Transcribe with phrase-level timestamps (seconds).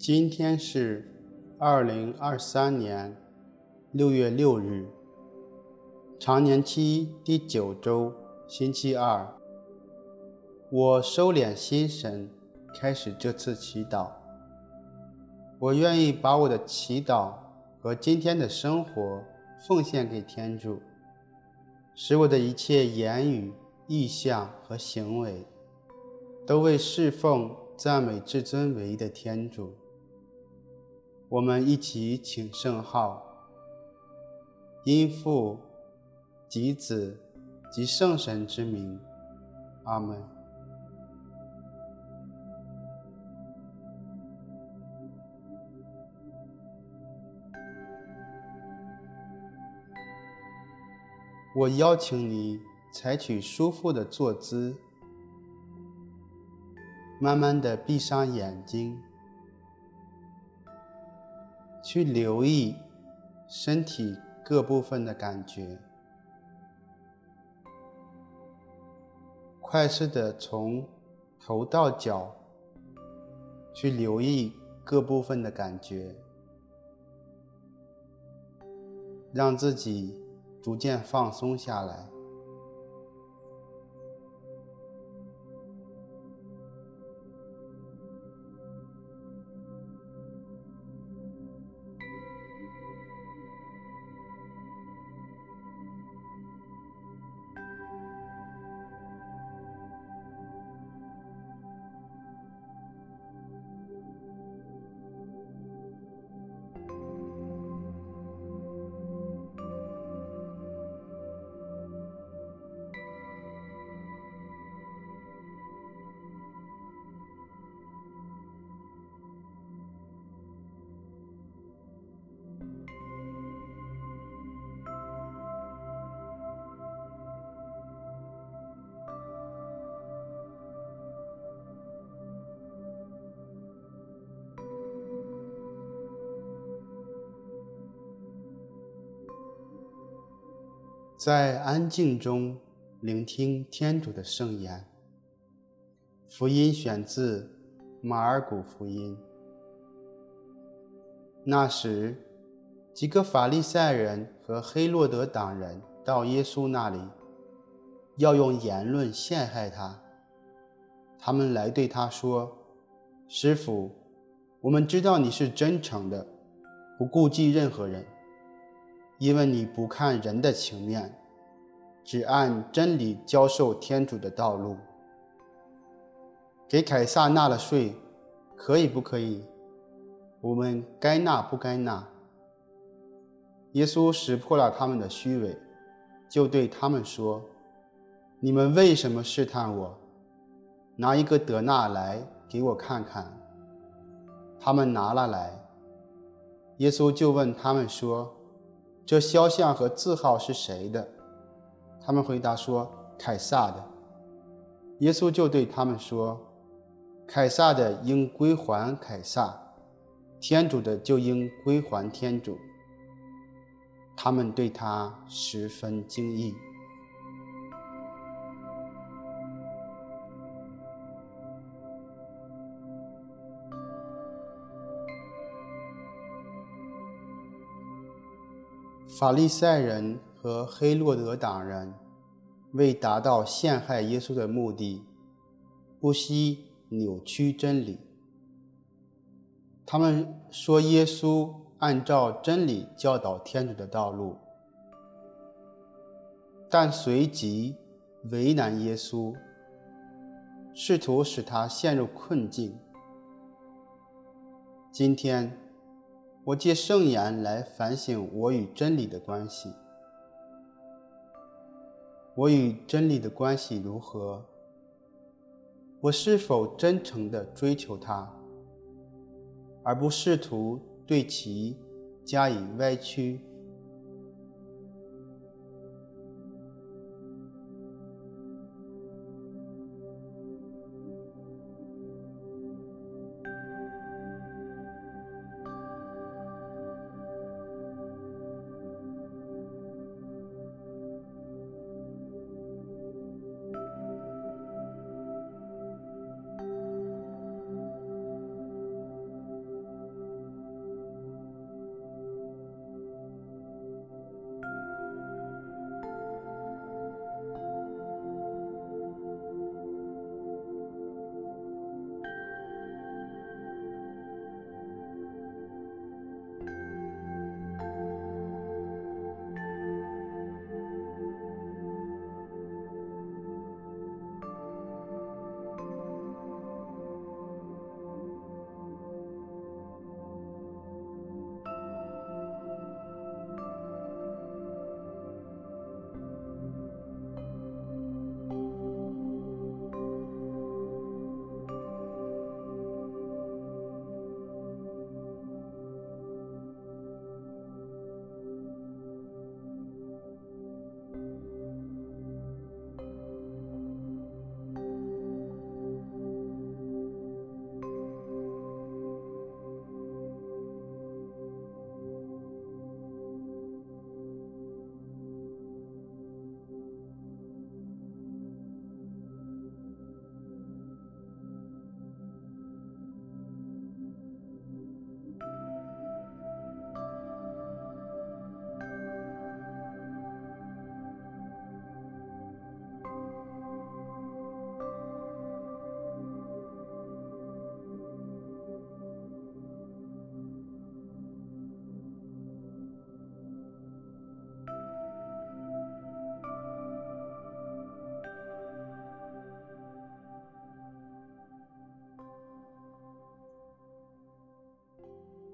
[0.00, 1.12] 今天是
[1.58, 3.14] 二零二三年
[3.92, 4.88] 六月六日，
[6.18, 8.10] 常年期第九周，
[8.48, 9.30] 星期二。
[10.70, 12.30] 我收敛心神，
[12.74, 14.08] 开始这次祈祷。
[15.58, 17.34] 我愿意把我的祈祷
[17.82, 19.22] 和今天的生活
[19.68, 20.80] 奉献给天主，
[21.94, 23.52] 使我的一切言语、
[23.86, 25.44] 意向和行为。
[26.46, 29.74] 都为侍奉、赞美至尊唯一的天主。
[31.30, 33.22] 我们一起请圣号，
[34.82, 35.60] 因父、
[36.48, 37.20] 及子、
[37.70, 38.98] 及圣神之名，
[39.84, 40.20] 阿门。
[51.54, 52.58] 我邀请你
[52.92, 54.74] 采取舒服的坐姿。
[57.20, 59.00] 慢慢的闭上眼睛，
[61.82, 62.76] 去留意
[63.48, 65.78] 身体各部分的感觉，
[69.60, 70.86] 快速的从
[71.38, 72.36] 头到脚
[73.72, 74.52] 去留意
[74.84, 76.14] 各部分的感觉，
[79.32, 80.20] 让自己
[80.60, 82.06] 逐渐放松下来。
[141.22, 142.56] 在安静中
[143.02, 144.86] 聆听天主的圣言。
[146.30, 147.46] 福音选自
[148.00, 149.18] 马尔谷福音。
[151.44, 152.16] 那时，
[152.94, 156.98] 几个法利赛人和黑落德党人到耶稣那里，
[158.16, 160.00] 要用言论陷害他。
[161.18, 162.50] 他们来对他说
[163.28, 163.90] ：“师傅，
[164.62, 166.26] 我们知道你是真诚的，
[166.96, 168.02] 不顾忌任何人。”
[169.20, 171.14] 因为你不看人的情面，
[172.02, 174.78] 只按真理教授天主的道路。
[176.66, 177.94] 给凯撒纳了税，
[178.56, 179.44] 可以不可以？
[180.40, 182.02] 我们该纳不该纳？
[183.72, 185.54] 耶稣识破了他们的虚伪，
[186.26, 187.42] 就对他们说
[188.40, 189.98] ：“你们为什么试探我？
[190.96, 193.30] 拿一个德纳来给我看看。”
[194.58, 195.52] 他们拿了来，
[196.78, 198.34] 耶稣就问他们说。
[199.10, 201.08] 这肖像和字号是谁的？
[202.00, 202.88] 他们回答说
[203.18, 203.84] ：“凯撒的。”
[205.00, 206.40] 耶稣就对他们说
[207.26, 209.60] ：“凯撒的应归还凯撒，
[210.38, 212.56] 天主的就应归还天主。”
[214.16, 216.54] 他们对他十分敬意。
[229.18, 231.92] 法利赛人和黑落德党人
[232.72, 235.04] 为达到陷害耶稣的目的，
[235.98, 237.98] 不惜扭曲真理。
[239.84, 244.36] 他们说耶稣按照真理教导天主的道路，
[246.70, 247.74] 但随即
[248.30, 249.34] 为难耶稣，
[250.72, 252.78] 试图使他陷入困境。
[254.92, 255.58] 今天。
[256.50, 259.72] 我借圣言来反省我与真理的关系。
[262.34, 264.44] 我与真理的关系如何？
[266.00, 268.28] 我是否真诚地追求它，
[269.84, 271.76] 而不试图对其
[272.24, 273.40] 加以歪曲？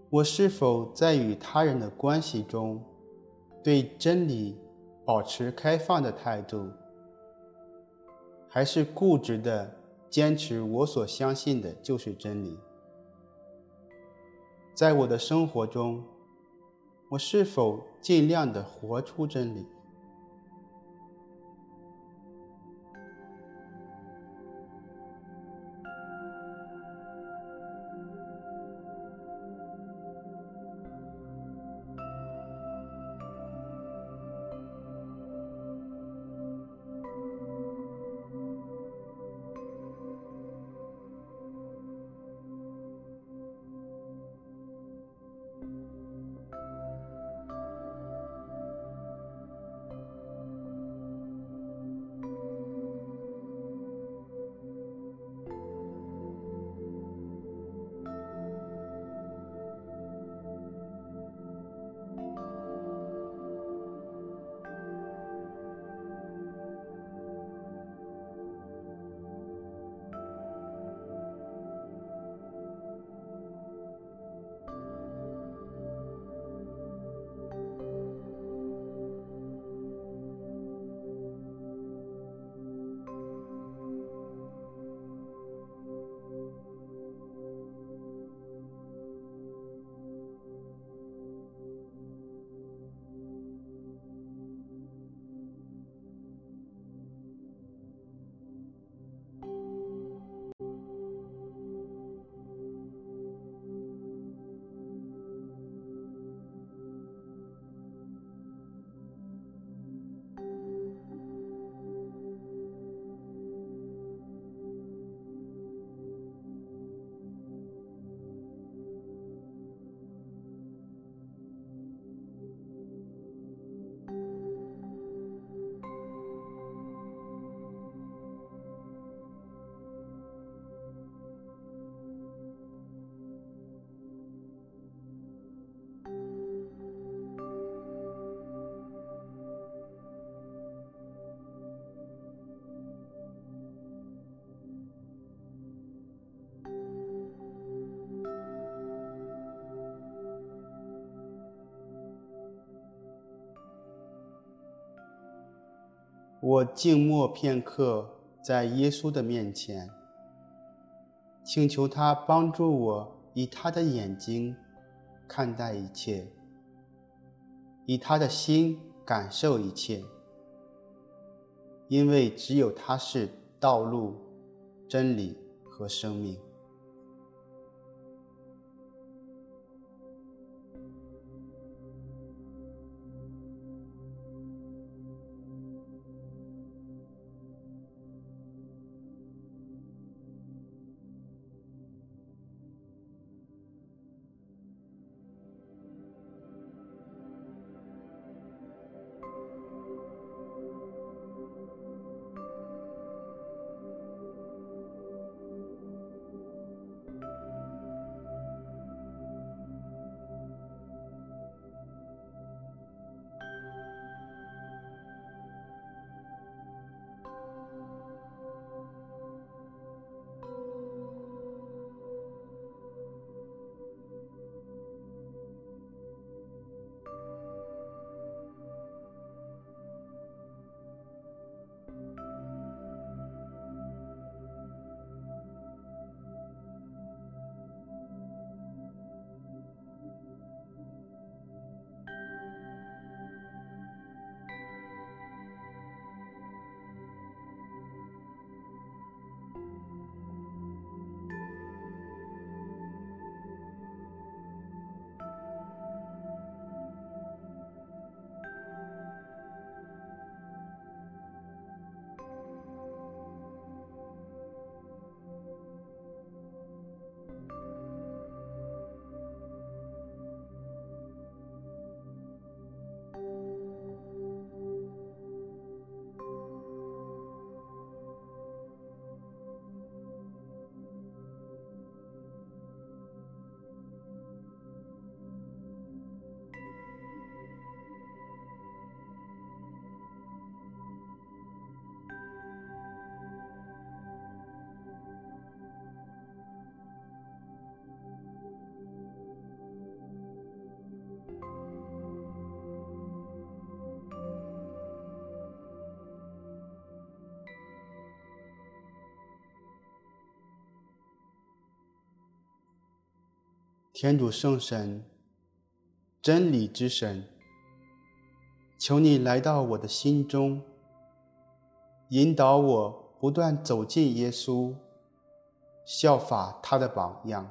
[0.09, 2.83] 我是否在与他人的关系中，
[3.63, 4.57] 对真理
[5.05, 6.71] 保持开放的态度，
[8.49, 9.77] 还是固执的
[10.09, 12.57] 坚持我所相信的就是真理？
[14.75, 16.05] 在我的生活中，
[17.11, 19.67] 我是否尽量的活出真理？
[156.41, 158.09] 我静默片刻，
[158.43, 159.91] 在耶稣的面前，
[161.43, 164.55] 请求他帮助我以他的眼睛
[165.27, 166.27] 看待一切，
[167.87, 170.05] 以他的心感受一切，
[171.89, 173.29] 因为只有他是
[173.59, 174.15] 道路、
[174.87, 176.39] 真理和生命。
[313.99, 315.03] 天主圣神，
[316.21, 317.25] 真理之神，
[318.79, 320.61] 求你来到我的心中，
[322.11, 324.75] 引导我不断走近耶稣，
[325.87, 327.51] 效法他的榜样。